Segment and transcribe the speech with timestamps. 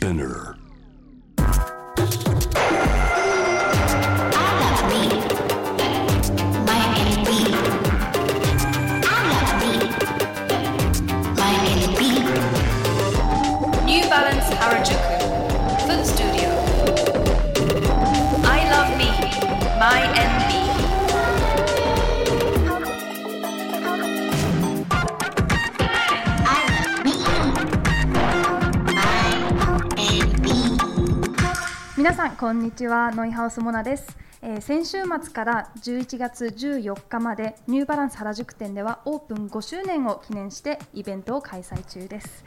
[0.00, 0.59] Spinner.
[32.00, 33.12] 皆さんこんにちは。
[33.12, 42.42] ノイハウスモナです、えー先週末から11月14日までニューバランス原宿店ではオープン5周年を記念してイベントを開催中です。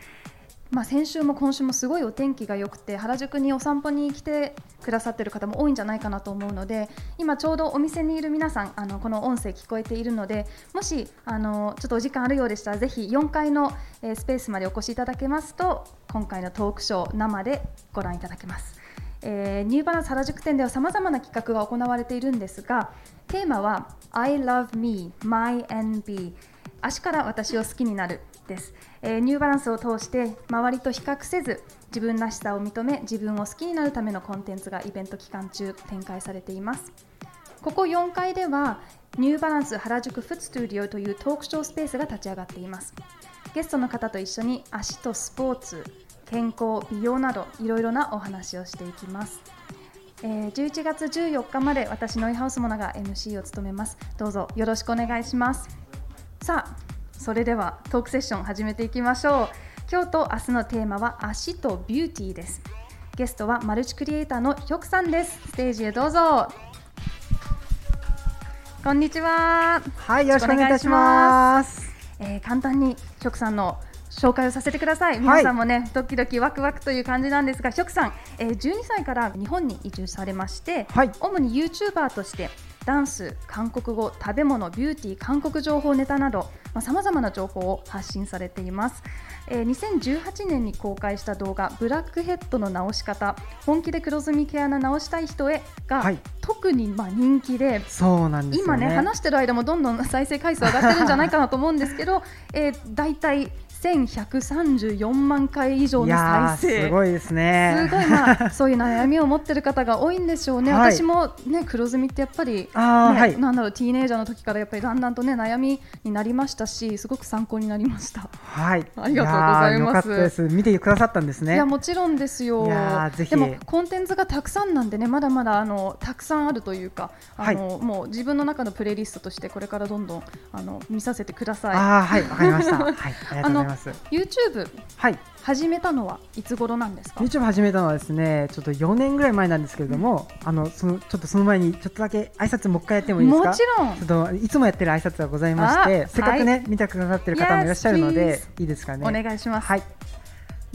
[0.71, 17.61] まあ、先週も今週もすごいお天気が良くて原宿にお散歩に来てくださっている方も多いんじゃないかなと思うので今ちょうどお店にいる皆さんあのこの音声聞こえているのでもしあのちょっとお時間あるようでしたらぜひ4階の、えスペースまでお越しいただけますと今回のトークショー生で
[17.93, 18.82] ご覧いただけます。
[19.23, 22.91] えーニューバランス原宿店ではさまざまな企画が行われているんですが
[23.27, 26.33] テーマは I love me, my NB
[26.81, 36.91] 足から私を好きになるです、えーニューバランスを通して周りと比較せず自分らしさを認め自分を好きになるためのコンテンツがイベント期間中展開されています。
[37.61, 38.81] ここ4階では
[39.17, 42.93] ニューバランス原宿フットスタジオというトークショースペースが立ち上がっています。
[43.53, 45.83] ゲストの方と一緒に足とスポーツ
[46.25, 49.41] 健康美容などいろいろなお話をしていきます、
[50.23, 53.97] えー11月14日まで私ノイハウスモナが MC を務めます。
[54.17, 55.67] どうぞよろしくお願いします。
[56.41, 56.75] さあ
[57.11, 59.49] それではトークセッション始めていきましょう。
[59.91, 62.61] 今日と明日のテーマは足とビューティーです。
[63.15, 65.39] ゲストはマルチクリエイターのヒョクさんです。
[65.47, 66.47] ステージへどうぞ。
[68.83, 69.81] こんにちは。
[69.97, 71.93] はい、よろしくお願いいたします。
[72.19, 73.79] えー簡単にヒョクさんの
[74.17, 75.19] 紹介をさせてください。
[75.19, 82.49] 皆さんもね、ドキドキワクワクという感じなんですが、ヒョクさん、えー12歳から日本に移住されまして、はい主に YouTuber として
[82.85, 86.49] ダンス、韓国語、食べ物、ビューティー、韓国情報ネタなど
[86.81, 89.03] さまざ、まな情報を発信されています。
[89.47, 93.35] えー2018年に公開した動画「ブラックヘッドの直し方
[93.65, 98.85] 本気で黒ずみ毛穴直したい人へが」はい特にまあ人気でそうなんですよね。
[98.85, 102.21] 今ね話してる間もどんどん再生回数上がってるんじゃないかなと思うんですけど、
[102.53, 103.51] えー、大体
[103.83, 107.87] 1134万回以上の再生ーすごいですね。
[107.89, 118.29] すごいまあそういう悩みを持ってる方が多いんでしょうね、はい私もね黒ずみってやっぱり、ねはいなんだろうティーネイジャーの時からやっぱりだんだんとね悩みになりましたしすごく参考になりました。
[118.43, 118.85] はい。
[118.95, 120.41] ありがとうございますやーよかったです。
[120.43, 121.55] 見てくださったんですね。
[121.55, 131.75] いやもちろんですよいやーぜひでもコンテンツがたくさんなんでねまだまだあのたくさんあるというかあの、もう自分の中のプレイリストとしてこれからどんどんあの見させてください。
[131.75, 132.77] ああ、はい、わかりました。
[132.77, 133.89] はい、ありがとうございます。
[134.11, 143.49] YouTube はい、始めたのはいつ頃なんですか？YouTube 始めたのはですね、ちょっと4年ぐらい前なんですけれども、あのそのちょっとその前にちょっとだけ挨拶もう一回やってもいいですか？
[143.49, 149.07] もちろんちょっといつもやってる挨拶がございましてあ、せっかくね、はい見てくださってる方もいらっしゃるのでいいですかね？
[149.07, 149.67] お願いします。
[149.67, 149.83] はい。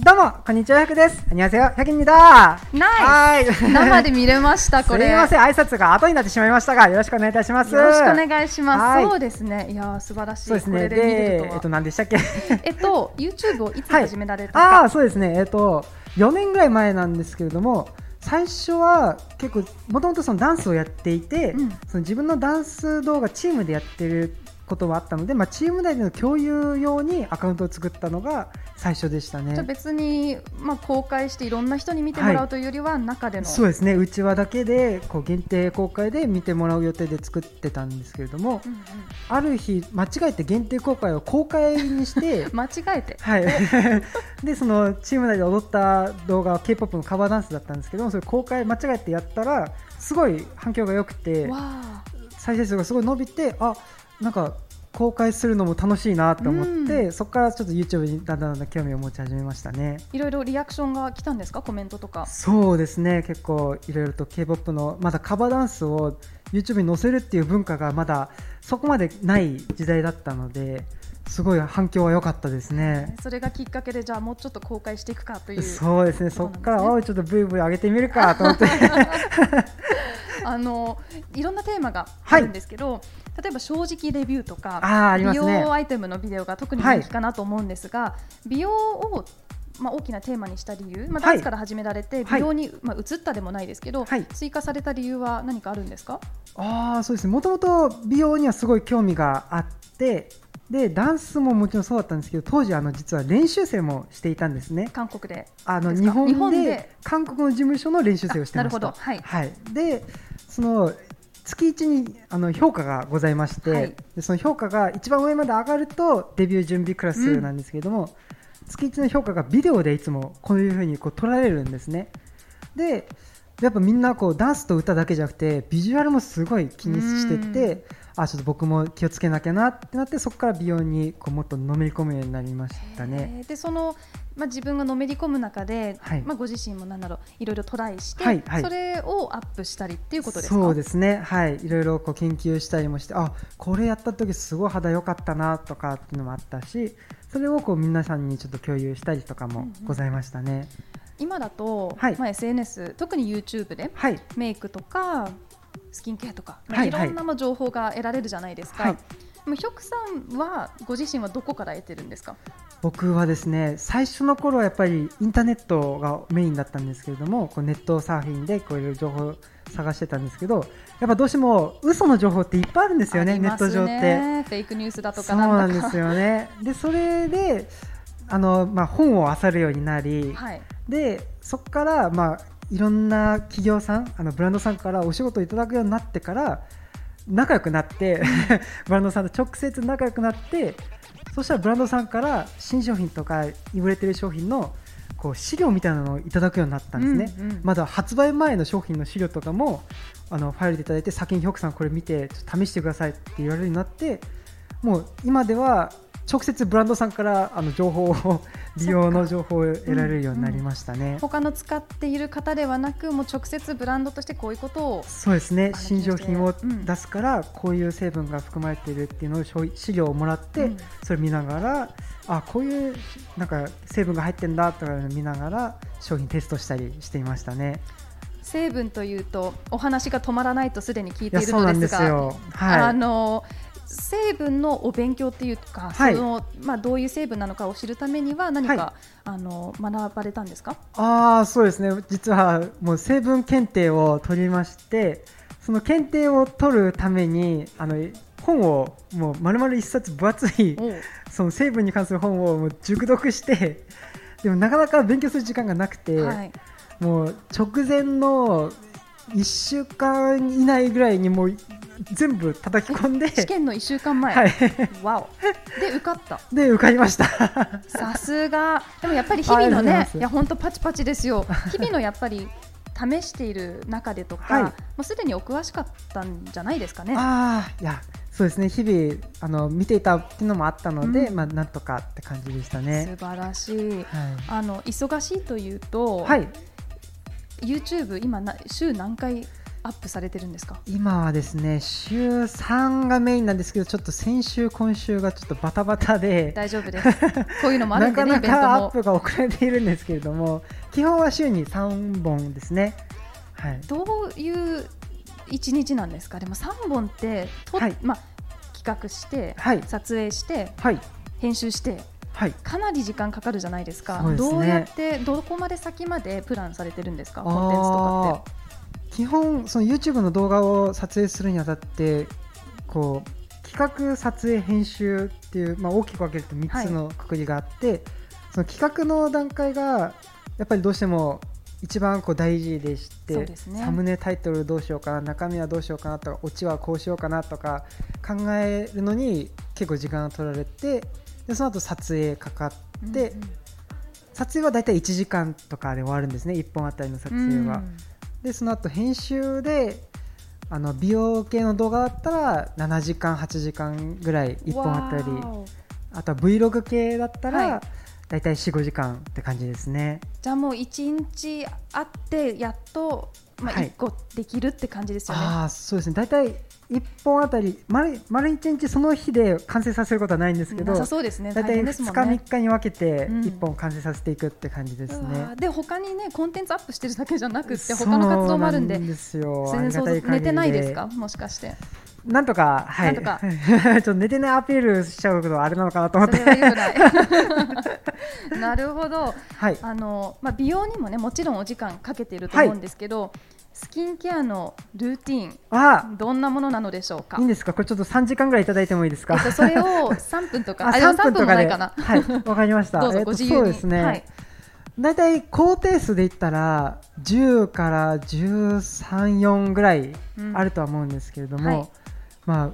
[0.00, 1.24] どうもこんにちは、100です。
[1.28, 2.60] こんにちは、100にだ。
[2.72, 3.72] ナイスはい。
[3.72, 5.06] 生で見れました これ。
[5.06, 7.74] すみません、挨拶が後になってしまいましたが、よろしくお願いいたします。
[7.74, 8.80] よろしくお願いします。
[8.80, 9.66] はいそうですね。
[9.70, 10.48] いやー素晴らしい。
[10.48, 10.88] そうですね。
[10.88, 12.16] でえっと、何でしたっけ？
[12.62, 14.80] えっと YouTube をいつはい始められたか。
[14.80, 15.34] ああ、そうですね。
[15.36, 15.84] えっと、
[16.16, 17.88] 4年ぐらい前なんですけれども、
[18.20, 24.36] 最初は結構、もともとそのダンスをやっていて、うんその自分のダンス動画、チームでやってる
[24.68, 29.62] ことはあったので、まあ、チーム内での共有用にアカウントを作ったのが最初でしたじゃ。
[29.62, 33.46] 別にまあ公開していろんな人に見てもらうというよりは中での。
[33.46, 38.78] そうですね、うちわだけでこう限定公開で見てもらう予定で作ってたんですけれども、うんうん
[39.30, 43.16] ある日、間違えて限定公開を公開にして、 間違えて。
[43.20, 43.44] はい、
[44.42, 51.50] でそのチーム内で踊った動画は K-POP のカバーダンスだったんですけどそれ公開間違えてやったらすごい反響が良くて。
[52.38, 53.74] 再生数がすごい伸びてあ
[54.20, 54.54] なんか
[54.94, 59.98] 公開するのも楽しいなと思って、そこからちょっと YouTube にだんだんだんだん興味を持ち始めましたね。
[60.12, 61.62] いろいろリアクションが来たんですか？
[61.62, 62.26] コメントとか。
[62.26, 63.22] そうですね。
[63.24, 66.18] 結構いろいろと K-POP のまだカバーダンスを
[66.52, 68.30] YouTube に載せるっていう文化がまだ
[68.60, 70.86] そこまでない時代だったので
[71.28, 73.14] すごい反響は良かったですね。
[73.22, 75.62] それがきっかけでじゃあもうちょっと公開していくかという。
[75.62, 78.64] そうですね、そこから、おい、ちょっとブイブイ上げてみるかと思って、
[80.44, 80.98] あの
[81.36, 83.02] いろんなテーマがあるんですけど、
[83.42, 89.24] 例えば正直レビューとかあーありま美容アイテムのビデオが特に人気かなと思うんですが、美容を
[89.80, 91.34] まあ、大きなテーマにした理由、まあ、はい。
[91.34, 92.40] ダンスから始められて、はい。
[92.40, 94.24] 美容に、まあ、移ったでもないですけど、はい。
[94.24, 96.18] 追加された理由は何かあるんですか？
[96.56, 100.30] ああ、そうですね、もともと美容にはすごい興味があって、
[100.68, 104.90] でダンスももちろんそうだったんですけど当時あの実は練習生もしていたんですね。
[104.92, 105.46] 韓国で。
[105.64, 108.64] あの日本で韓国の事務所の練習生をしてました。
[108.64, 108.92] あなるほど。
[108.98, 109.52] はい。
[109.72, 110.04] で
[110.48, 110.92] その
[111.48, 113.94] 月1にあの評価がございまして、はい。
[114.16, 118.14] でその評価が一番上まで上がるとデビュー準備クラスなんですけれども、
[118.68, 122.12] 月1の評価がビデオでいつもこういうふうにこう撮られるんですね。
[122.76, 123.08] で
[123.62, 127.84] やっぱみんなこうダンスと歌だけじゃなくてビジュアルもすごい気にしてて、
[128.14, 133.32] あちょっと僕も気をつけなきゃなってなってそこから美容にこうもっとのめり込むようになりましたね。
[133.38, 133.46] えー。
[133.48, 133.96] でその、
[134.38, 136.22] まあ、自分がのめり込む中で、はい。
[136.22, 138.62] まあ、ご自身もなんだろういろいろトライして、はいはい。
[138.62, 140.54] それをアップしたりっていうことですか？
[140.54, 141.16] そうですね。
[141.24, 141.56] はい。
[141.56, 146.94] いろいろこう研究したりもしてあこれやった時すごい肌良かったなとかっていうのもあったし
[147.32, 150.68] それをこう皆さんにちょっと共有したりとかもございましたね、
[151.18, 152.16] 今だと、はい。
[152.16, 154.20] まあ、SNS 特に YouTube ではい。
[154.36, 155.28] メイクとか
[155.90, 156.88] スキンケアとか、まあはい。
[156.88, 158.84] いろんなまあ情報が得られるじゃないですか。
[158.84, 158.96] はい。
[159.44, 159.96] でもヒョクさ
[160.32, 162.36] んはご自身はどこから得てるんですか？
[162.80, 169.34] 僕はですね最初の頃はやっぱりインターネットがメインだったんですけれどもこうネットサーフィンでこういう情報を
[169.74, 170.64] 探してたんですけど
[171.00, 173.86] やっぱどうしても嘘の情報っていっぱいあるんですよねありますネット上っ
[174.44, 174.48] て。
[174.48, 175.80] フェイクニュースだとそうかなんだか。
[175.80, 177.68] なんですよねでそれで
[178.28, 180.60] あの、まあ、本を漁るようになり、はい。
[180.88, 182.38] でそこから、まあ、
[182.70, 186.62] いろんな企業さんあのブランドさんからお仕事をいただくようになってから
[187.26, 188.22] 仲良くなって
[188.86, 190.74] ブランドさんと直接仲良くなって
[191.38, 194.74] そしたらブランドさんから新商品とか売れてる商品の
[195.16, 197.60] こう資料みたいなのをいただくようになったんですね、うんうん。
[197.62, 199.84] まだ発売前の商品の資料とかも
[200.30, 204.20] あのファイルでいただいて先にヒョクさんこれ見てちょっと試してくださいって言われるようになって
[204.82, 205.92] もう今では
[206.30, 208.42] 直接ブランドさんからあの情報を
[208.76, 211.18] 利用の情報を得られるようになりましたね。
[211.20, 215.04] 他の使っている方ではなく、もう直接ブランドとしてこういうことを。
[215.06, 221.90] そうですねあ新商品をうん出すからこういう成分が含まれているっていうのを資資料をもらって、うんそれ見ながら
[222.26, 222.94] あこういう
[223.36, 227.80] なんか成分が入ってんだとか見ながら商品テストしたりしていましたね。
[228.42, 232.36] 成分というとお話が止まらないとすでに聞いているそうなんですが、よ。
[232.52, 232.80] はい。
[232.80, 233.44] あの
[233.88, 238.92] 成分のお勉強っていうか、はいそのまあどういう成分なのかを知るためには何か、は
[239.24, 240.76] あの学ばれたんですか？
[240.94, 245.24] ああそうですね実はもう成分検定を取りまして
[245.62, 247.96] その検定を取るためにあの
[248.42, 250.76] 本をもう丸々一冊分厚い
[251.30, 253.84] その成分に関する本をもう熟読して
[254.42, 256.52] でもなかなか勉強する時間がなくて、はい。
[257.00, 258.72] もう直前の
[259.30, 261.56] 1週間以内ぐらいにもう
[262.12, 264.34] 全部叩き込んで試験の一週間前。
[264.34, 264.52] はい、
[265.02, 265.80] わお。
[265.80, 266.40] で受かった。
[266.52, 267.24] で受かりました
[267.88, 268.82] さすが。
[269.00, 271.46] でもやっぱり日々のねいや本当パチパチですよ。
[271.70, 272.48] 日々のやっぱり
[272.98, 277.14] 試している中でとか、はいもうすでにお詳しかったんじゃないですかね。
[277.16, 278.00] ああいや
[278.32, 283.76] そうですね日々あの見ていたっていうのもあったので、うんまあなんとかって感じでしたね素晴らしい。
[283.76, 284.06] はい、
[284.48, 286.48] あの忙しいというと、はい、
[287.62, 289.46] YouTube 今な週何回
[289.88, 290.80] アップされてるんですか？
[290.86, 297.08] 今はですね週3がメインなんですけどちょっと先週今週がちょっとバタバタで大丈夫です。
[297.62, 298.54] こういうのもあるでね、 なんかな。
[298.58, 300.62] かアップが遅れているんですけれども
[300.92, 302.94] 基本は週に3本ですね
[303.54, 304.04] はいど
[304.36, 304.50] うい
[304.80, 304.86] う
[305.48, 306.38] 一日なんですか？
[306.38, 308.18] でも三本ってと、はいまあ
[308.74, 311.00] 企画して、はい撮影して、はい
[311.38, 312.00] 編集して。
[312.32, 314.22] はいかなり時間かかるじゃないですか。
[314.22, 317.42] ねどうやってどこまで先までプランされてるんですか？
[317.42, 318.57] コンテンツとかって。
[319.18, 322.28] 基本その YouTube の動画を撮影するにあたって
[322.86, 328.04] こう企画撮影編集っていう、まあ、大きく分けると3つのくくりがあって、
[328.52, 330.14] その企画の段階が
[330.56, 331.40] やっぱりどうしても
[331.82, 333.56] 一番こう大事でしてね。
[333.56, 337.82] サムネタイトルどうしようかな中身はどうしようかなとかオチはこうしようかなとか
[338.24, 341.02] 考えるのに結構時間が取られて
[341.48, 342.70] でその後撮影かかっ
[343.12, 343.50] て、うんうん。
[344.32, 347.82] 撮影は大体1時間とかで終わるんですね1本あたりの撮影は。
[348.42, 350.02] でその後編集で
[350.70, 355.24] あの美容系の動画だったら7時間8時間ぐらい1本あったり
[356.12, 357.68] あとは Vlog 系だったはい。
[357.70, 357.82] ら
[358.28, 360.20] 大体45時間って感じですね。
[360.42, 361.64] じゃあもう一日
[361.94, 363.86] あってやっとまあはい。
[363.86, 365.44] 一個できるって感じですよね。
[365.44, 366.14] ああそうですね。
[366.14, 366.54] 大体
[366.90, 371.52] 1本あたり丸丸1日その日で完成させることはないんですけどそうですね。
[371.52, 372.20] 大大体2日変ですもんね。
[372.46, 373.40] 3日に分けてうん。
[373.42, 375.26] 1本完成させていくって感じですね。
[375.28, 378.98] ーで他にねコンテンツアップしてるだけじゃなくって他の活動もあるんで。
[378.98, 379.68] ですよ。
[379.72, 381.06] 全然寝てないですか？
[381.08, 381.74] もしかして。
[382.24, 383.14] なんとか、はい。
[383.14, 383.40] なんとか。
[383.40, 386.38] ちょっと寝てないアピールしちゃうことはあれなのかなと思って。
[388.58, 389.34] なるほど。
[389.56, 389.78] はい。
[389.80, 393.32] あの、まあ、美容にもねもちろんお時間かけていると思うんですけど、
[393.80, 397.36] スキンケアのルーティンあどんなものなのでしょうか？
[397.38, 397.72] いいんですか？
[397.72, 399.84] これちょっと3時間ぐらいいただいてもいいですか、えっと、それを
[400.18, 401.66] 3分とかああでも3分ともかで。
[401.68, 401.92] かな。
[401.96, 402.98] はいわかりました。
[403.00, 404.24] どうぞえっとご自由に、そうですね、はい、
[404.98, 410.56] 大体高定数で言ったら10から13、4ぐらいうん。
[410.56, 411.88] あるとは思うんですけれども、はい。
[412.46, 412.72] ま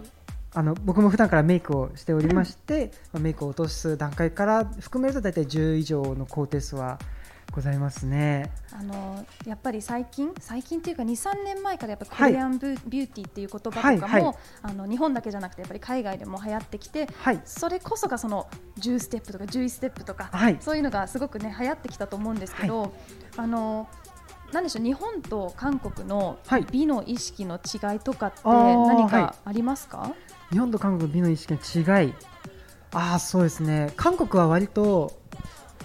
[0.54, 6.98] あ、あの僕も普段からメイクをしておりまして、まあメイクを落とす段階から含めると大体10以上の高定数は
[7.52, 8.50] ございますね。
[8.72, 12.32] あのやっぱり最近最近っていうか23年前からやっぱはい。
[12.32, 14.34] コリアンブ、ビューティーっていう言葉とかも、はいはい。
[14.62, 18.48] あの日本だけじゃなくてやっぱり海外でも流行ってきてはい、それこそがその
[18.80, 20.56] 10ステップとか11ステップとか、はい。
[20.60, 22.92] そういうのがすごくね流行ってきたと思うんですけど、
[23.36, 23.88] あの
[24.52, 26.66] なんでしょう日本と韓国のはい。
[26.70, 30.12] 美の意識の違いとかって何はかありますか？
[30.50, 32.14] 日本と韓国の美の意識の違い。
[32.92, 33.92] ああそうですね。
[33.96, 35.20] 韓国は割と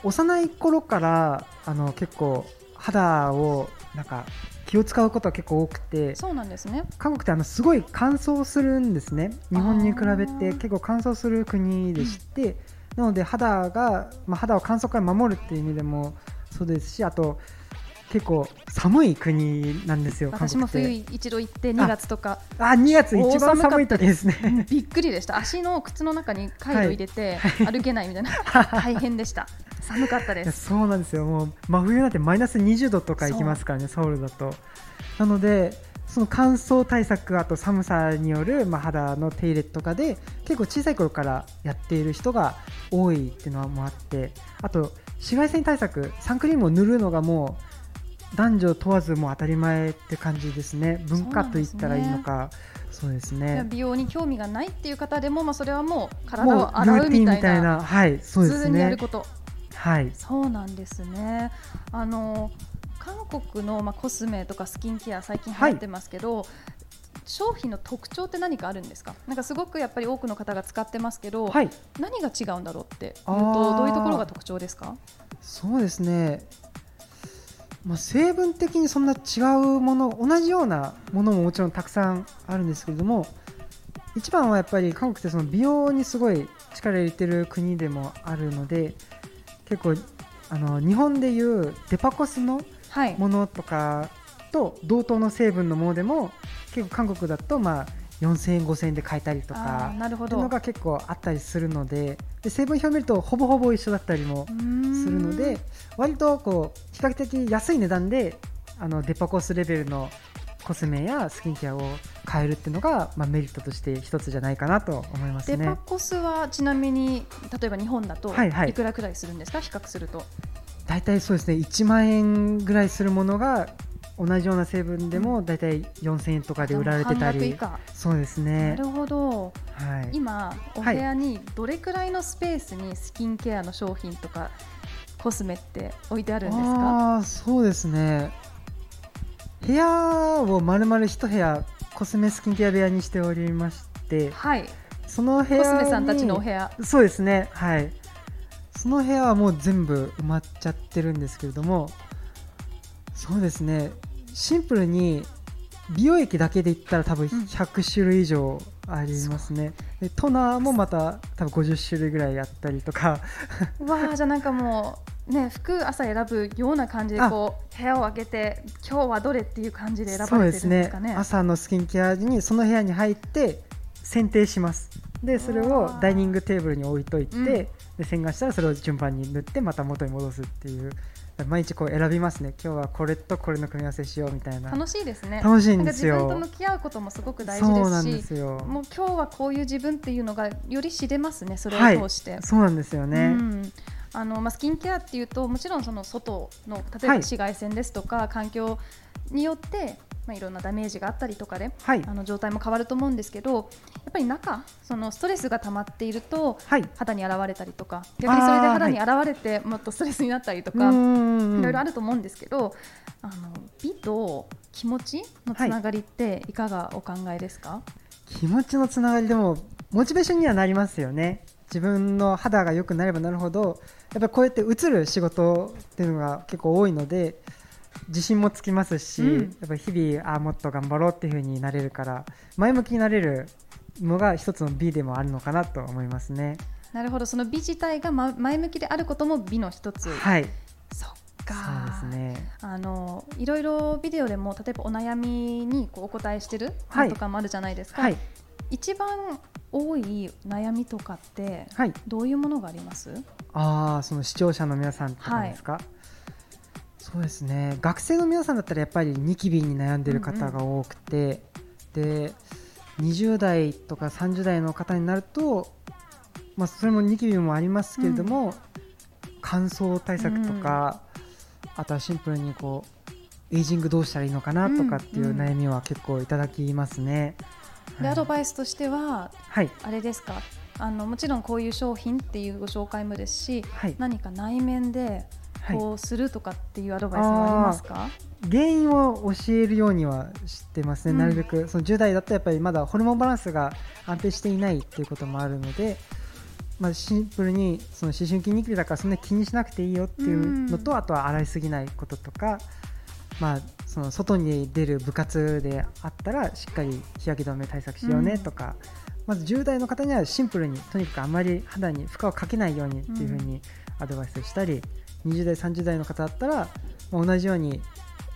[0.04, 4.26] 幼い頃からあの結構肌をなんか
[4.66, 6.84] 気を使うことが結構多くてそうなんですね。
[6.98, 9.32] 韓国ってあのすごい乾燥するんですね。
[9.52, 10.54] 日本に比べあてー。
[10.54, 12.56] 結構乾燥する国でして、
[12.96, 16.16] なので肌が、まあ、肌を乾燥から守るっていう意味でも
[16.52, 17.40] そうですしあと
[18.10, 22.40] 結構寒い国なんですよ韓私も冬一度行って2月とか。
[22.58, 24.66] あ2月一番大寒い時ですね。
[24.70, 25.38] びっくりでした。
[25.38, 28.32] 足の靴の中にカイロ入れて歩けないみたいな、
[28.82, 29.48] 大変でした。
[29.82, 30.66] 寒かったです。
[30.66, 31.26] そうなんですよ。
[31.26, 34.54] もう真冬なんてマイナス20度とかいきますからねソウルだと。
[35.20, 42.56] なのでその乾燥対策あと寒さによる、まあ、肌の手入れとかで結構小さい頃からやっている人が
[42.90, 47.69] 多いっていうのもあってあと紫外線対策サンクリームを塗るのがもう
[48.36, 51.04] 男女問わずもう当たり前って感じですね。
[51.08, 52.50] 文化と言ったらいいのか。
[52.92, 53.66] そうですね。
[53.70, 59.26] 美容に興味がないっていう方でも、まあ、それはもう体を洗うみたいなはいそうです普通にやねること。
[59.76, 60.12] はい。
[60.14, 61.52] そうなんですね。
[61.92, 62.52] あの
[63.00, 66.46] 韓国の、まあ、コスメとかスキンケア最近流行ってますけど、
[67.26, 69.16] 商品の特徴って何かあるんですか？
[69.28, 71.70] なんかすごくやっぱり多くの方が使ってますけど、はい。
[72.00, 73.78] 何が違うんだろうってとー。
[73.78, 74.96] どういうところが特徴ですか？
[75.42, 76.46] そうですね、
[77.90, 83.26] まあ、成分的にそんな違うもの同じようなものももちろんたくさんあるんですけれども
[84.16, 88.94] 一番はやっぱり韓国ってその美容にすごい力入れてる国でもあるので
[89.66, 89.96] 結構
[90.52, 93.16] あの日本でいうデパコスのはい。
[93.18, 94.10] ものとか
[94.52, 96.32] と同等の成分のものでも
[96.74, 97.88] 結構韓国だとまあ
[98.22, 100.26] 4000円5000円で買えたりとあかーなるほど。
[100.28, 104.52] っていうのが結構あったりするのでで成分表を見るとほぼほぼ一緒だったりもす
[105.10, 105.58] るので
[105.98, 108.38] 割とこう比較的安い値段で
[108.80, 110.10] あのデパコスレベルの
[110.64, 111.82] コスメやスキンケアを
[112.26, 115.78] 買えるっていうのが、まあ、メリットとして一つじゃないかなと思いますデパね。
[115.86, 117.26] コスはちなみに
[117.60, 118.70] 例えば日本だとはいはい。
[118.70, 120.24] いくらくらいするんですか、比較すると。
[120.86, 121.56] 大体そうですね。
[121.56, 123.70] 1万円ぐらいするものが
[124.20, 127.58] 同じような成分でも大体4000円とかで売られてたり。
[127.94, 129.54] そうですなねるほど。
[129.74, 130.10] はい。
[130.12, 134.52] 今お部屋にどれくらいのスペースにスキンケアの商品とか
[135.24, 136.70] コスメって置いてあるんですか？
[136.70, 138.32] ああそうですね。
[139.66, 139.88] 部屋
[140.42, 141.64] を丸々一部屋
[141.96, 144.32] コスメスキンケア部屋にしておりまして。
[144.32, 144.66] はい。
[145.08, 146.70] その部屋にコスメさんたちのお部屋。
[146.84, 147.48] そうですね。
[147.54, 147.90] はい。
[148.76, 151.90] その部屋はもう全部埋まっちゃってるんですけれども。
[153.16, 153.92] そうですね
[154.34, 155.24] シンプルに
[155.96, 157.44] 美容液だけで言ったら多分うん。
[157.44, 163.20] 100種類以上ありますね、でトナーもまた多分50種類ぐらいあったりとか。
[163.80, 171.14] わあじゃあなんかもうね服朝選ぶような感じでこう部屋を開けて今日はどれっていう感じで選ばれてるんですかね。
[171.14, 173.62] 朝のスキンケアにその部屋に入って
[174.02, 174.90] 選定します。
[175.24, 177.46] でそれをダイニングテーブルに置いといて、うん。
[177.46, 177.68] で
[178.04, 180.92] 洗顔したらそれを順番に塗ってまた元に戻すっていう
[181.46, 182.54] 毎日こう選びますね。
[182.64, 184.72] 今日はこれとこれの組み合わせしようみたいな。
[184.72, 185.42] 楽しいですね。
[185.44, 186.16] 楽しいんですよ。
[186.16, 188.60] 自分と向き合うこともすごく大事そうなんでですすよ。
[188.60, 191.98] しもう今日はこういう自分っていうのがより知れますねそれはい。
[191.98, 193.74] を通して、そうなんですよね、うん。
[194.14, 197.18] あのまあ、スキンケアっていうともちろんその外の例えばはい。
[197.20, 198.78] 紫外線ですとか、環境
[199.32, 199.98] によって、
[200.30, 202.04] まあ、いろんなダメージがあったりとかで、はい。
[202.06, 206.88] あの状態も変わると思うんですけどやっぱり中そのストレスが溜まっているとはい。
[206.96, 212.76] 肌に現れたりとか逆にそれで肌に現れてもっとストレスになったりとうか、いろいろあると思うんですけど
[213.24, 213.34] あの
[213.82, 217.82] 美と気持ちのつながりっていかがお考えですか、
[218.28, 219.58] 気持ちのつながりでも
[219.90, 221.44] モチベーションにはなりますよね。
[221.70, 223.80] 自分の肌が良くなればなるほど
[224.14, 227.42] やっぱりこうやって映る仕事っていうのが結構多いので
[228.10, 229.40] 自信もつきますし、うん。
[229.42, 232.26] やっぱり日々あーもっと頑張ろうっていう風になれるから
[232.58, 233.48] 前向きになれる
[234.02, 236.58] のが一つの美でもあるのかなと思いますね。
[236.92, 237.26] なるほど。
[237.26, 240.46] その美自体がま前向きであることも美の一つ、はい、
[240.94, 241.10] そっ
[241.50, 242.52] そうかですね。
[242.62, 246.74] あのいろいろビデオでも例えばお悩みにこうお答えしてる
[247.10, 248.18] とかもあるじゃないですか、はい、
[248.70, 249.40] 一番
[249.72, 253.12] 多い悩みとかってはい、どういうものがあります？
[253.54, 255.80] ああ、その視聴者の皆さんとかですか？
[257.12, 257.78] そうですね。
[257.82, 261.42] 学生の皆さんだったらやっぱりニキビに悩んでる方が多くて、
[261.94, 262.34] で、
[263.02, 265.72] 20代とか30代の方になると、
[266.56, 268.54] まあそれもニキビもありますけれども、
[269.42, 271.02] 乾燥対策とか、
[271.76, 272.86] あとはシンプルにこ
[273.52, 277.36] うエイジングどうしたらいいのかなとかっていう悩みは結構いただきますね。
[277.96, 278.04] はい。
[278.04, 280.42] でアドバイスとしてははい、あれですか？
[280.78, 285.26] あのもちろんこういう商品っていうご紹介もですしはい、何か内面ではい。
[285.78, 288.10] こうするとかっていうアドバイスもありますか、
[288.50, 291.18] 原因を教えるようにはしてますね、うん。
[291.20, 291.68] なるべく。
[291.68, 293.74] その10代だとやっぱりまだホルモンバランスが
[294.06, 295.98] 安定していないっていうこともあるので、
[296.80, 302.60] まあ、シンプルにその思春期ニキビだからそんなに気にしなくていいよっていうのと、うんあとは洗いすぎないこととか、
[303.42, 308.76] まあ、その外に出る部活であったらしっかり日焼け止め対策しようねとか、
[309.28, 313.62] まず10代の方にはシンプルにとにかくあまり肌に負荷をかけないようにっていうふうに
[314.00, 314.82] アドバイスしたり、
[315.26, 316.56] 20代30代の方だったら、
[317.12, 317.82] まあ同じように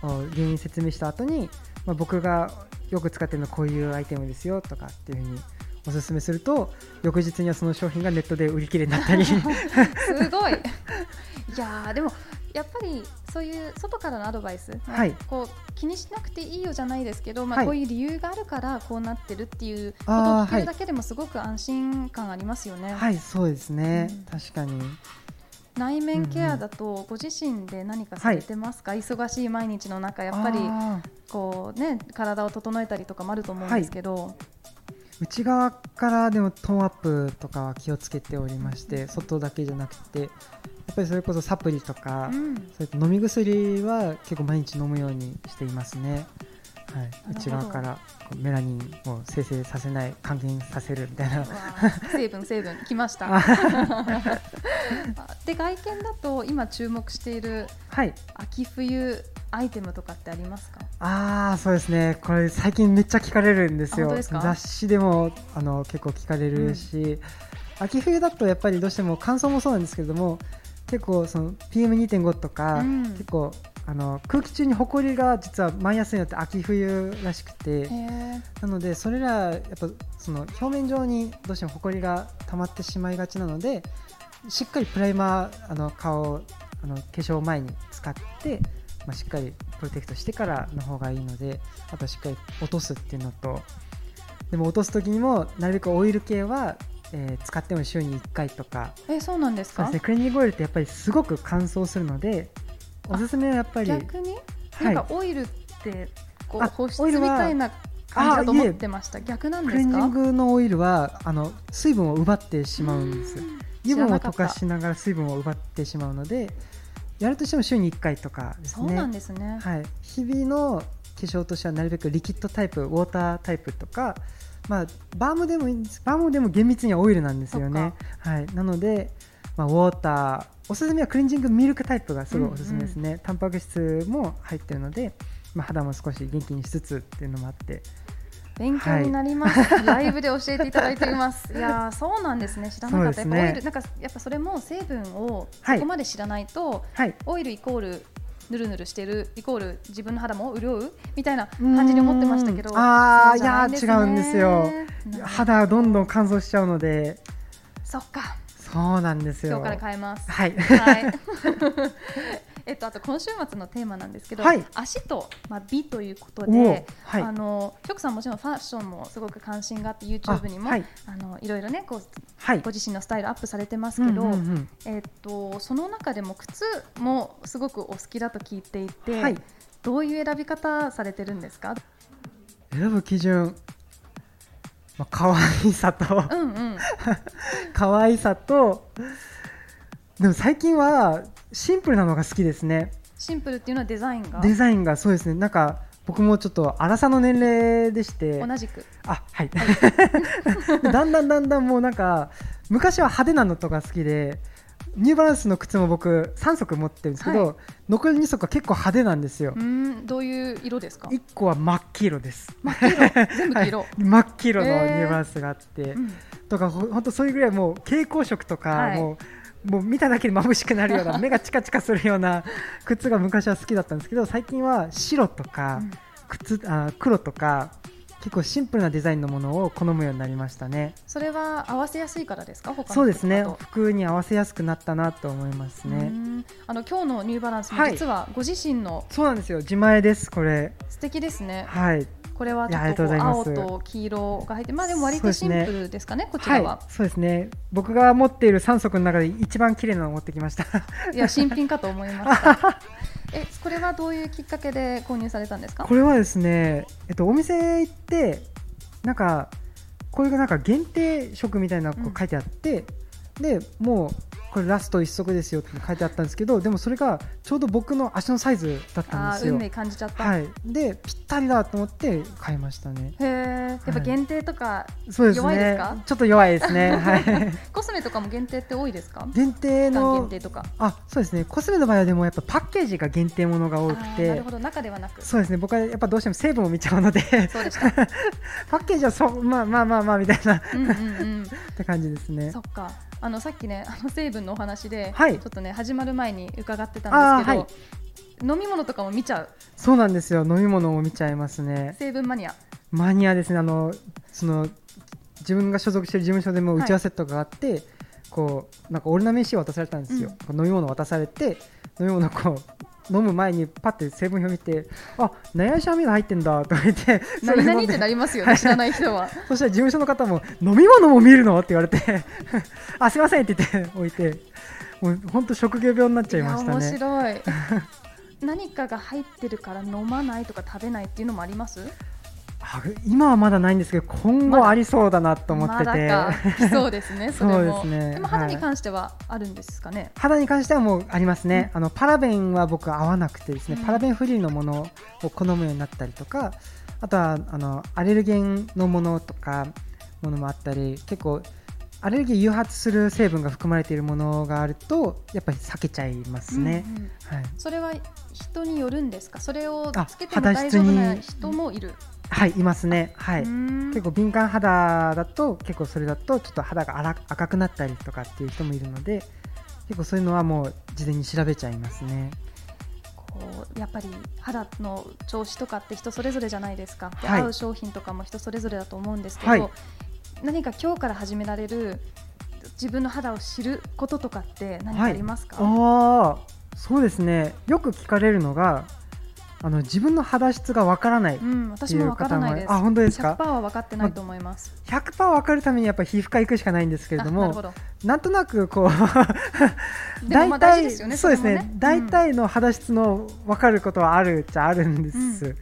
[0.02, 1.48] あ原因説明した後に、
[1.86, 2.50] まあ、僕が
[2.90, 5.40] よく使ってるのはこういうアイテムですよとかっていうふうに
[5.86, 6.72] おすすめすると
[7.02, 9.24] 翌日にはその商品がネットで売り切れになったり。
[9.26, 9.34] す
[10.30, 10.52] ごい。
[11.54, 12.12] いやーでも
[12.52, 15.14] やっぱりそういう外からのアドバイス、はい。
[15.26, 17.66] こう気にしなくていいよじゃないですけど、まあ、はい。
[17.66, 20.14] こういう理由があるからこうなってるっていうことを
[20.46, 22.92] 聞けるだけでもすごく安心感ありますよね。
[22.92, 24.38] はいそうですね、うん。
[24.38, 24.80] 確かに
[25.78, 30.58] 内面ケアだとご自身で何かされてますか、忙しい毎日の中やっぱり
[31.28, 34.36] こうね体を整えたりとかもあると思うんですけど、
[35.20, 42.54] 内側からでもトーンアップとかは気をつけておりまして外だけじゃなくてやっぱりそれこそサプリとか、うん。
[42.54, 46.26] そういった飲み薬は結構毎日飲むようにしていますね。
[46.94, 47.98] はい、内側から
[48.36, 51.44] メラニンを生成させない還元させるみたいな。
[52.12, 53.42] 成分成分きました。
[55.44, 58.14] で外見だと今注目しているはい。
[58.34, 60.80] 秋冬アイテムとかってありますか？
[61.00, 62.16] ああそうですね。
[62.22, 64.16] これ最近めっちゃ聞かれるんですよ。
[64.20, 67.18] 雑誌でもあの結構聞かれるし、
[67.80, 70.38] 秋冬だとやっぱりどうしても乾燥もそうなんですけれども
[70.86, 73.02] 結構その PM2.5 とか、うん。
[73.12, 73.52] 結構
[73.86, 77.88] あの空気中にホコリが実は舞いやすいのって秋冬らしくて。
[78.62, 83.82] なのでそれらやっぱその表面上にどうしてもホコリが溜まってしまいがちなので
[84.48, 86.42] しっかりプライマーあの顔を
[86.82, 88.60] あの化粧前に使って、
[89.06, 91.60] まあ、しっかりプロテクトしてからの方がいいので
[91.92, 93.60] あとはしっかり落とすっていうのと
[94.50, 96.76] でも落とす時にもなるべくオイル系は、
[97.12, 98.92] えー使っても週に1回とか。
[99.08, 99.90] えそうなんですか？
[100.00, 102.50] クレンジングオイルってやっぱりすごく乾燥するので
[103.08, 104.42] おすすめはやっぱり逆に、はい
[104.84, 105.46] なんかオイルっ
[105.84, 106.08] て
[106.48, 107.70] こうあ保湿みたいな
[108.10, 109.20] 感じだと思ってました？
[109.20, 110.02] 逆なんクレンですか？
[110.02, 113.38] ジングのオイルはあの水分を奪ってしまうんです。
[113.38, 116.50] うん油分を溶かしながら水分を奪ってしまうので
[117.18, 119.58] やるとしても週に1回とかですねそうなんですね。
[119.62, 120.86] はい、日々の化
[121.18, 124.16] 粧としてはなるべくリキッドタイプウォータータイプとか、
[124.70, 124.86] まあ、
[125.18, 129.10] バームでもいいんですバームでも厳密にはオイルなんですよね、はい、なので、
[129.58, 135.12] まあ、ウォーターおすすめはクレンジングミルクタイプがすごいおすすめですね、タンパク質も入ってるので、
[135.54, 137.82] まあ、肌も少し元気にしつつっていうのもあって。
[138.58, 141.52] 勉強になります、ライブで教えていただいています。
[141.52, 142.70] いやーそうなんですね。
[142.70, 143.24] 知らなかった。
[143.24, 143.36] ね。
[143.36, 145.78] やっぱオイルなんかやっぱそれも成分をはい。
[145.78, 147.14] そこまで知らないと、はい。
[147.26, 148.02] オイルイコール
[148.50, 153.78] ぬるぬるしてるイコール自分の肌も潤うみたいな感じに思ってましたけど、あーそうじゃないね。
[153.78, 154.70] いやー違うんですよ。
[155.24, 157.18] 肌はどんどん乾燥しちゃうので。
[157.84, 158.36] そっか。
[158.74, 159.58] そうなんですよ。
[159.58, 160.30] 今日から変えます。
[160.30, 160.56] はい。
[160.58, 161.04] はい。
[162.66, 164.64] えっと、あと今週末のテーマなんですけど、はい。
[164.74, 167.22] 足と、まあ、美ということおで、はい。
[167.22, 170.84] あの局さんもちろんファッションもすごく関心があって YouTube にもあはい。
[171.06, 172.02] あのいろいろねこう
[172.38, 172.60] はい。
[172.62, 174.68] ご自身のスタイルアップされてますけど、うんうんうん。
[174.86, 176.64] えっとその中でも靴
[176.98, 179.36] もすごくお好きだと聞いていて、はい。
[179.82, 181.74] どういう選び方されてるんですか？
[182.72, 183.54] 選ぶ基準、
[184.96, 186.24] まあ、可愛さと。
[186.30, 186.76] うんうん。
[187.74, 188.90] 可愛さと
[190.20, 192.92] でも最近はシンプルなのが好きですね。
[193.18, 194.40] シンプルっていうのはデザインが？
[194.40, 195.34] デザインがそうですね。
[195.34, 198.38] なんか僕もちょっと荒さの年齢でして。
[198.46, 198.84] 同じく。
[199.06, 199.50] あはい。
[200.92, 202.30] だんだんだんだんもうなんか
[202.70, 204.38] 昔は派手なのとか好きで
[204.96, 207.56] ニューバランスの靴も僕3足持ってるんですけど、はい。
[207.88, 209.54] 残り2足は結構派手なんですよ。
[209.56, 212.56] う、んどういう色ですか？1個は真っ黄色です。
[212.62, 213.26] 真っ黄色？
[213.36, 213.78] 全部黄色？
[213.78, 213.88] はい。
[213.98, 216.12] 真っ黄色のニューバランスがあって、うん。
[216.48, 219.00] とかほほんとそういうぐらいもう蛍光色とか、はい。
[219.00, 219.18] も
[219.66, 222.44] うもう見ただけで眩しくなるような 目がチカチカするような
[222.84, 225.90] 靴が昔は好きだったんですけど最近は白とかうん。
[226.28, 227.70] 靴あ黒とか
[228.24, 230.94] 結構シンプルなデザインのものを好むようになりましたね。
[231.06, 232.70] それは合わせやすいからですか？
[232.72, 233.44] 他のそうですね。
[233.60, 236.44] 服に合わせやすくなったなと思いますうねん。
[236.66, 237.92] あの今日のニューバランスもはい。
[237.92, 239.58] 実はご自身のそうなんですよ。
[239.58, 240.72] 自前ですこれ。
[240.88, 241.66] 素敵ですね。
[241.68, 242.06] はい。
[242.34, 246.56] これはちょっと青と黄色が入って、まあでも割とシンプルですかね、こちは。
[246.56, 246.62] い。
[246.62, 246.80] らは。
[246.88, 247.50] そうですね。
[247.72, 250.64] 僕が持っている3足の中で一番綺麗なのを持ってきました。
[251.12, 252.80] いや新品かと思いました。
[253.34, 255.84] え、これはどういうきっかけで購入されたんですか？
[255.84, 258.40] これはですね、えっと、お店行って
[259.02, 259.50] なんか
[260.10, 262.84] これがなんか限定色みたいなこうんう書いてあって、
[263.40, 264.10] でもう
[264.54, 269.52] これラスト一足ですよって書いてあったんですけどでもそれがちょうど僕の足のサイズだったんですよ。
[269.54, 270.22] 運命感じちゃった。
[270.22, 270.46] はい。
[270.64, 273.14] でぴったりだと思って買いましたね。
[273.18, 275.42] へえ、やっぱ限定とか、そうですね。
[275.42, 275.96] 弱いですか？
[276.06, 276.90] ちょっと弱いですね。
[276.96, 277.24] はい。
[277.72, 279.26] コスメとかも限定って多いですか？
[279.34, 280.64] 限定の限定とか。
[280.78, 281.44] あそうですね。
[281.44, 284.58] コスメの場合はでもやっぱパッケージが限定ものが多くあーなてるほど。
[284.60, 285.20] 中ではなく。
[285.24, 285.56] そうですね。
[285.56, 287.20] 僕はやっぱどうしても成分を見ちゃうので。
[287.48, 287.90] そうでした。
[288.70, 290.54] パッケージはそうまあまあまあまあみたいな。
[290.56, 291.44] っうんうんうん。
[291.76, 292.50] て感じですね。
[292.52, 292.90] そっか。
[293.24, 295.38] あのさっきね、あの成分のお話で、はい。
[295.38, 297.66] ちょっとね始まる前に伺ってたんですけど、
[298.42, 299.48] あ飲み物とかも見ちゃう？
[299.78, 300.44] そうなんですよ。
[300.44, 301.96] 飲み物を見ちゃいますね。
[301.98, 302.54] 成分マニア。
[302.90, 303.60] マニアですね。
[303.60, 303.94] あの
[304.30, 304.68] その
[305.40, 307.82] 自分が所属している事務所でも打ち合わせとかがあって、
[308.28, 311.56] こうなんかオルナメン C を渡されたんですよ、飲み物渡されて
[311.98, 314.88] 飲み物こう飲む前にパッて成分表見て
[315.18, 319.28] あナヤシャミが入ってんだとか言って何々ってなりますよね、知らない人は。
[319.48, 321.58] そしたら事務所の方も飲み物も見るの？
[321.58, 322.24] って言われて
[322.98, 324.38] あすいませんって言って置いて
[325.00, 327.34] もう本当職業病になっちゃいましたや面ね白い。
[328.42, 331.80] 何かが入ってるから飲まないとか食べないっていうのもあります？
[332.66, 336.32] あ今はまだないんですけど今後ありそうだなと思ってて、ま
[336.70, 337.30] そうですね。
[337.36, 337.54] それも。
[337.54, 340.10] そうですねでも肌にはい関してはあるんですかね？
[340.16, 344.88] 肌に関してはもうありますね、あのパラベンは僕合わなくてですね、うんパラベンフリーのもの
[345.22, 346.52] を好むようになったりとか
[347.00, 349.66] あとはあのアレルゲンのものとか
[350.22, 351.42] ものもあったり結構
[352.00, 357.92] アレルギー誘発する成分が含まれているものがあるとやっぱり避けちゃいますね、うんうんはい、それは
[358.32, 359.40] 人によるんですか？
[359.40, 361.94] それをあつけても大丈夫な人もいる。
[362.30, 369.22] はい、いますね、はい、結構敏感肌だと結構それだとちょっと肌が荒赤くなったりとかっていう人もいるので
[369.88, 372.30] 結構そういうのはもう事前に調べちゃいますね。
[373.14, 374.08] こうやっぱり
[374.40, 377.42] 肌の調子とかって人それぞれじゃないですか、ではい。
[377.42, 379.70] 合う商品とかも人それぞれだと思うんですけど、はい。
[380.42, 382.00] 何か今日から始められる
[382.80, 386.38] 自分の肌を知ることとかって何かありますか、ああ
[386.76, 387.54] そうですね。
[387.66, 388.84] よく聞かれるのが
[389.64, 392.66] あの自分の肌質がわからない、うん、私もわからないです。
[392.70, 394.74] あ本当ですか？100%は分かってないと思います。
[394.84, 397.72] 100%わかるためにやっぱり皮膚科行くしかないんですけれどもあ
[398.04, 401.70] なんとなくこう 大事ですよねそうですねそれもね。
[401.78, 405.56] 大体の肌質の分かることはあるっちゃあるんです、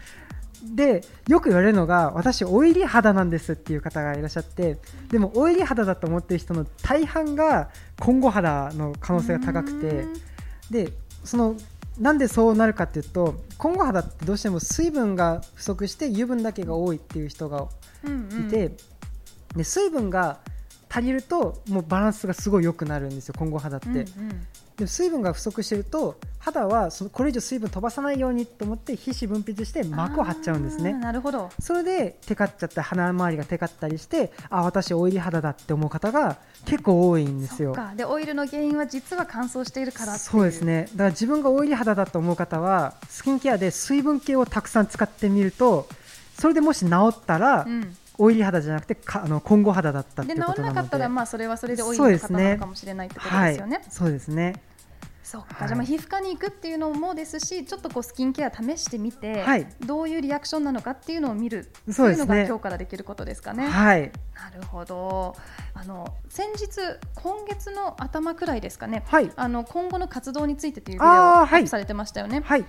[0.64, 4.78] でよく言われるのが私オイリー肌なんですっていう方がいらっしゃって
[5.12, 7.68] でもオイリー肌だと思ってる人の大半が
[8.00, 10.12] 混合肌の可能性が高くてうん。
[10.72, 11.54] でその
[11.98, 17.68] なんでそうなるかっていうと混合肌ってどうしても水分が不足して油分だけが多いっていう人が
[18.04, 18.46] うんうん。
[18.48, 18.76] いて、
[19.54, 20.40] で水分が
[20.88, 24.06] 足りるともうバランスがすごい良くなるんですよ混合肌って、うんうん
[24.76, 31.50] で水分が不足してると肌はそのこれ以上水分飛ばさないようにと思って皮脂分泌して膜を張っちゃうんですねなるほど。
[31.60, 37.94] それでテカっちゃって鼻周りがテカったりしてあ私オイリー肌だって思う方が結構多いんですよそっか。
[37.94, 40.18] でオイルの原因は実は乾燥しているから。
[40.18, 40.62] そうです。
[40.62, 45.86] ねだから自分がオイリー肌だと思う方はスキンケアで水分系をたくさん使ってみると
[46.38, 47.96] それでもし治ったら、うん。
[48.22, 50.40] オイリー肌じゃなくてかあの混合肌だったってで。
[50.40, 52.38] 治らなかったらまあそれはそれでオイルそうですね。
[52.38, 53.76] の方なのかもしれないってことですよね。
[53.78, 54.62] はい、そうですね。
[55.24, 55.68] そっか、はい。
[55.68, 59.66] じゃあまあ皮膚科に行くっていうのもですしちょっとこうスキンケア試してみて、はい。
[59.84, 63.66] どういうリアクションなのかっていうのを見るそういうのが今日からできることですかね。
[63.66, 64.12] はい。
[64.36, 65.34] なるほど。
[65.74, 66.68] あの先日
[67.16, 69.02] 今月の頭くらいですかね。
[69.06, 69.32] はい。
[69.34, 72.64] あの今後の活動についてというビデオをアップされてましたよね、はい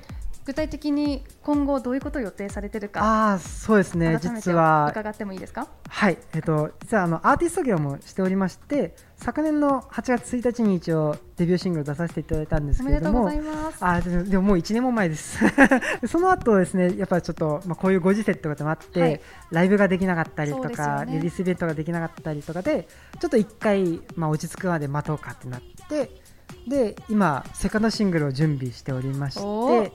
[0.46, 4.20] 具体的に今後どういうことを予定されてるかああそうですね。
[4.22, 5.68] 実は伺ってもいいですか？
[5.88, 6.18] はい。
[6.34, 15.40] えっと実はあのアーティスト業もしておりまして昨年の8月1日に一応デビューシングル出させていただいたんですおけれどもあーでもでももう1年も前です。
[16.02, 19.22] で その後ですねやっぱりちょっと、まあ、こういうご時世ってこともあって、はい。
[19.52, 21.14] ライブができなかったりとか、よね。
[21.14, 22.88] リリースイベントができなかったりとかで
[23.20, 26.12] ちょっと一回、まあ、落ち着くまで待とうかってなって
[26.68, 29.92] で今セカンドシングルを準備しておりまして、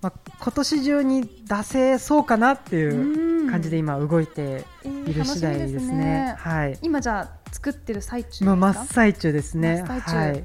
[0.00, 2.94] まあ、今年中に出せそうかなっていう
[3.42, 6.34] うん感じで今動いている次第ですね。
[6.38, 6.78] はい。
[6.82, 9.82] 今じゃあ作ってる最中です真っ最中ですね。
[9.82, 10.44] はい。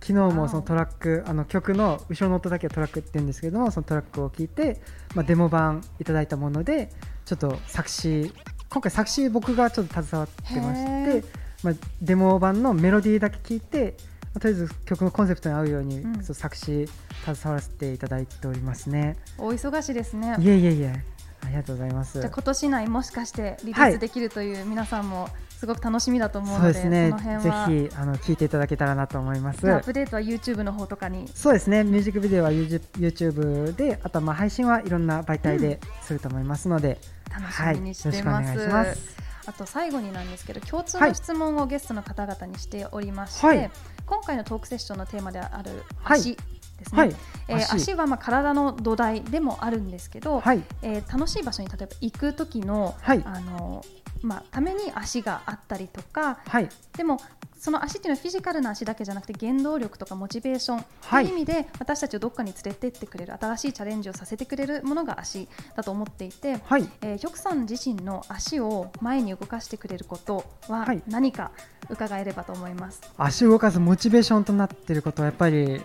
[0.00, 4.48] 昨日もそのトラックあの曲の後ろの音だけはトラックって言うんですけどもそのトラックを聞い。
[4.48, 4.80] て、
[5.14, 6.04] まあ、デモ版い。
[6.04, 6.26] ただい。
[6.26, 6.90] たもので
[7.24, 8.32] ちょっと作詞
[8.70, 11.24] 今回作詞僕がちょっと携わってまして、
[11.62, 13.60] まあ、デモ版のメロディーだけ聞い。
[13.60, 16.22] て、まあとりあえず曲のコンセプトに合うように、うん。
[16.22, 16.88] そう作詞
[17.24, 19.16] 携わらせていただいておりますね。
[19.38, 20.36] お忙しいですね。
[20.38, 21.04] いえいえいえ。
[21.44, 22.20] ありがとうございます。
[22.20, 27.10] じゃあ今年内もしかしてリリースできるという皆さんもすごく楽しみだと思うので、そうですね。
[27.10, 29.72] その辺ぜはひあの聞いていただけたらなと思います。
[29.72, 31.28] アップデートは YouTube の方とかに。
[31.34, 31.84] そうですね。
[31.84, 36.98] ミュージックビデオは YouTube であとはまあ配信はいろんな媒体ですると思いますので、
[37.30, 38.26] 楽しみにしてます。
[38.26, 38.56] はい。
[38.56, 39.16] よろしくお願いします。
[39.46, 41.08] あと最後になんですけど共通はい。
[41.10, 43.70] の質問をゲストの方々にしておりまして、はい
[44.08, 46.36] 今回のトークセッションのテーマであるはい足
[46.78, 47.16] ですね、はい。
[47.48, 47.72] えー足。
[47.90, 50.62] 足はまあ体の土台でもあるんですけど、はい。
[50.82, 53.22] えー楽しい場所に例えば行く時の,、はい。
[53.24, 53.84] あの
[54.22, 56.68] まあ、ために足があったりとかはい。
[56.96, 57.18] でも
[57.58, 71.50] その足っていうのはフィジカルな足だけじゃなくて原動力とかモチベーションはいという意味で私たちをどっかに連れてってくれる新しいチャレンジをさせてくれるものが足だと思っていて、はいえー、ヒョクさん自身の足を前に動かしてくれることははい何か
[71.90, 73.00] 伺えればと思います？
[73.16, 75.80] 足を動かすモチベーションとなっていることはやっぱり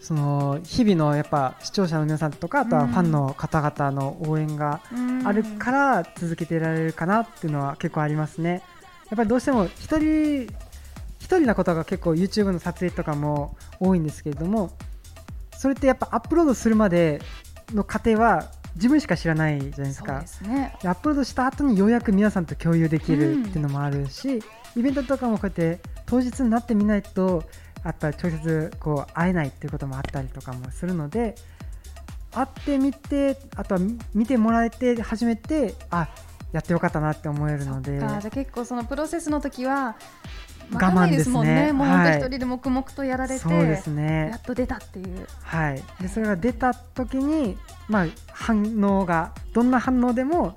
[0.00, 4.80] その日々のやっぱ視聴者の皆さんとかあとはうんファンの方々の応援が
[5.24, 8.62] あるから続けていられるかなっていうのは結構ありますね。
[9.10, 10.48] やっぱりどうしても一人一
[11.36, 14.70] 人なことが結構 YouTube の撮影とかも多いんですけれども
[15.56, 17.20] それってやっぱアップロードするまで
[17.74, 20.22] の過程は自分しか知らないじゃないですか。
[20.42, 20.76] ね。
[20.80, 24.40] でアップロードした後にようやく皆さんと共有できるっていうのもあるし、
[24.76, 27.42] イベントとかもこうやって当日になってみないと
[27.84, 31.34] やっぱり直接こう会えないっていうこともあったりとかもするので
[32.32, 36.08] 会ってみてあとは見見てもらえて初めてあ
[36.52, 37.98] やってよかったなって思えるので。
[37.98, 38.20] そっか。
[38.20, 39.96] じゃあ結構そのプロセスの時は
[40.72, 41.72] 我慢ですもんね。
[41.72, 44.28] もう本当はい一人で黙々とやられて、そうですね。
[44.30, 45.26] やっと出たっていう。
[45.42, 47.56] はい、でそれが出た時に、
[47.88, 50.54] まあ、反応がどんな反応でも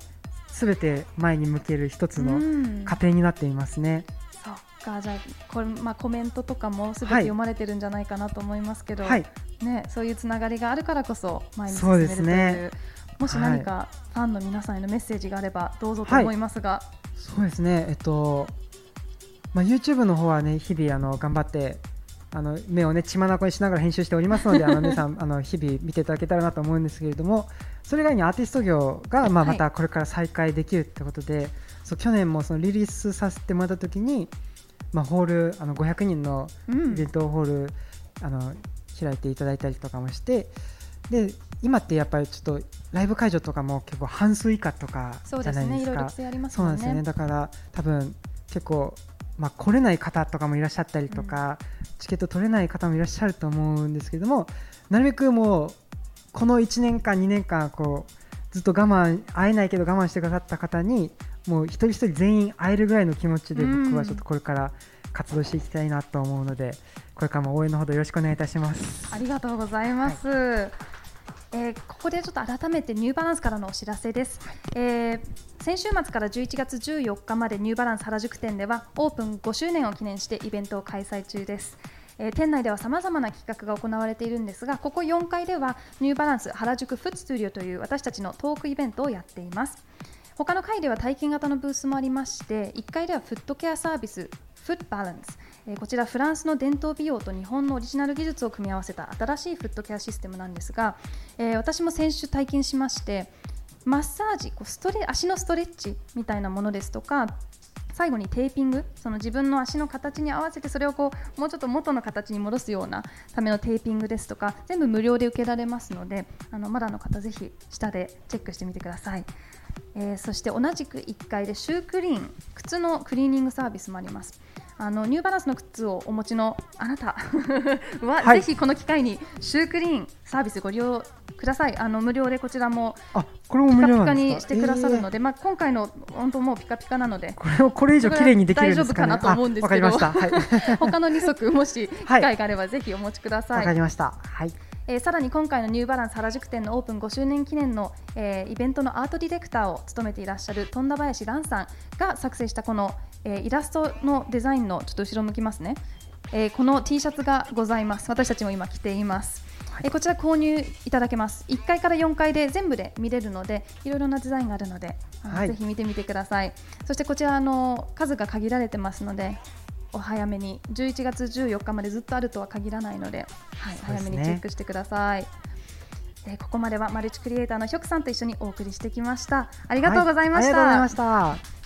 [0.48, 2.84] 全て前に向ける一つのうん。
[2.84, 4.04] 過程になっていますね。
[4.44, 5.00] そっか。
[5.00, 5.16] じゃあ
[5.48, 7.22] これ、まあ、コメントとかもすべてはい。
[7.22, 9.24] 読まれてるんじゃないかなと思いますけど、はい、
[9.62, 12.26] ね、そういうつながりがあるからこそ前に進めるという。
[12.26, 12.70] ね。
[13.18, 16.82] もし何かファンの皆さんへのメッセージがあればどうぞと思いますが、
[17.14, 18.48] そうですね、えっと
[19.54, 21.76] まあ、YouTube の方はね日々あの頑張って
[22.34, 27.48] あの目をね血眼にしながら編集しておりますので あの皆さんあの日々見ていただけたらなと思うんですけれども
[27.82, 29.58] それ以外にアーティスト業が、まあ、はい。
[29.58, 31.50] またこれから再開できるってことで、
[31.84, 34.28] そう去年もそのリリースさせてもらった時に、
[34.92, 36.92] まあ、ホールあの500人のうん。
[36.92, 37.70] イベントホール、
[38.22, 38.54] あの
[38.98, 40.46] 開いていただいたりとかもして
[41.10, 46.66] で今ってやっぱりちょっとライブ会場とかも結構半数以下とかそうですね、じゃないですかいろいろ規制ありますそう。
[46.66, 47.02] なんですよね。
[47.02, 48.14] だから多分
[48.46, 48.94] 結構、
[49.42, 51.58] まあ、来れない方とかもいらっしゃったりとか、
[51.98, 54.46] チケット取れない方もいらっしゃると思うんですけども
[54.90, 55.70] なるべくもう
[56.32, 58.12] この1年間2年間こう
[58.52, 61.10] ずっと我慢会えないけど我慢してくださった方に
[61.46, 64.72] もう一人一人全員会えるぐらいの気持ちでうん僕はちょっとこれから
[65.12, 66.72] 活動していきたいなと思うので
[67.14, 69.08] これからも応援のほどよろしくお願いいたします。
[69.12, 70.91] ありがとうございます。
[71.52, 74.40] えーここでちょっと改めてニューバランスからのお知らせです、
[74.74, 75.20] えー
[75.62, 81.78] 先週末から11月14日までニューバランス原宿店ではオープン5周年を記念してイベントを開催中です、
[82.18, 89.84] えー店内ではさまざまな企画が行われているんですがここ4階ではニューバランス原宿フッツトスタジオという私たちのトークイベントをやっています。
[90.36, 94.30] 他の階では体験型のブースもありまして1階ではフットケアサービス
[94.64, 95.38] フットバランス、
[95.78, 100.96] こちらフランスの伝統美容と日本のオリジナル技術を組み合わせた新しいフットケアシステムなんですが、
[101.38, 103.28] え私も先週体験しまして
[103.84, 107.26] マッサージこうストレ足のストレッチみたいなものですとか
[107.92, 119.24] 最後にテーピングその自分の足の形に合わせてそれをこうもうちょっと元の形に戻すようなためのテーピングですとか全部無料で受けられますのであのまだの方ぜひ下でチェックしてみてください。
[119.94, 124.40] えーそして同じく1階でシュークリーン靴のクリーニングサービスもあります
[124.78, 127.14] あのニューバランスの靴をお持ちのあなた。
[128.04, 128.42] は、はい。
[128.42, 131.02] ぜひこの機会にシュークリーンサービスご利用
[131.36, 131.76] ください。
[131.76, 137.30] あの無料でこちらもあこれもピカ無料ピカにしてくださるのえで、まあ、今回の本当もうピカピカなので。
[137.30, 139.14] ーこれをこれ以上綺麗にできるんですかね？
[139.14, 139.86] 大丈夫かなと思うんですけど。
[139.86, 140.66] あわかりました。
[140.66, 140.76] はい。
[140.78, 144.14] 他の2足もし機はい会があればぜひお持ちください、わかりました。
[144.22, 144.52] はい
[144.88, 151.66] えーさらに今回のニューバランス原宿店のオープン5周年記念の、えーイベントのアートディレクターを務めていらっしゃる富田林蘭さん
[151.98, 152.92] が作成したこの、
[153.24, 155.74] えーイラストのデザインのちょっと後ろ向きますね、
[156.32, 158.10] えーこの T シャツがございます。
[158.10, 159.44] 私たちも今着ています、
[159.84, 161.44] えーこちら購入いただけます。
[161.48, 165.48] 1階から4階で全部で見れるのでいろいろなデザインがあるので、はい。
[165.48, 166.52] ぜひ見てみてください。
[166.86, 169.38] そしてこちらあの数が限られてますので
[169.92, 173.26] お早めに11月14日までずっとあるとは限らないので、
[173.58, 175.26] はい、ね早めにチェックしてください。
[176.24, 179.50] でここまではマルチクリエイターのヒョクさんと一緒にお送りしてきました。
[179.68, 180.56] ありがとうございました。
[180.56, 181.61] はいありがとうございました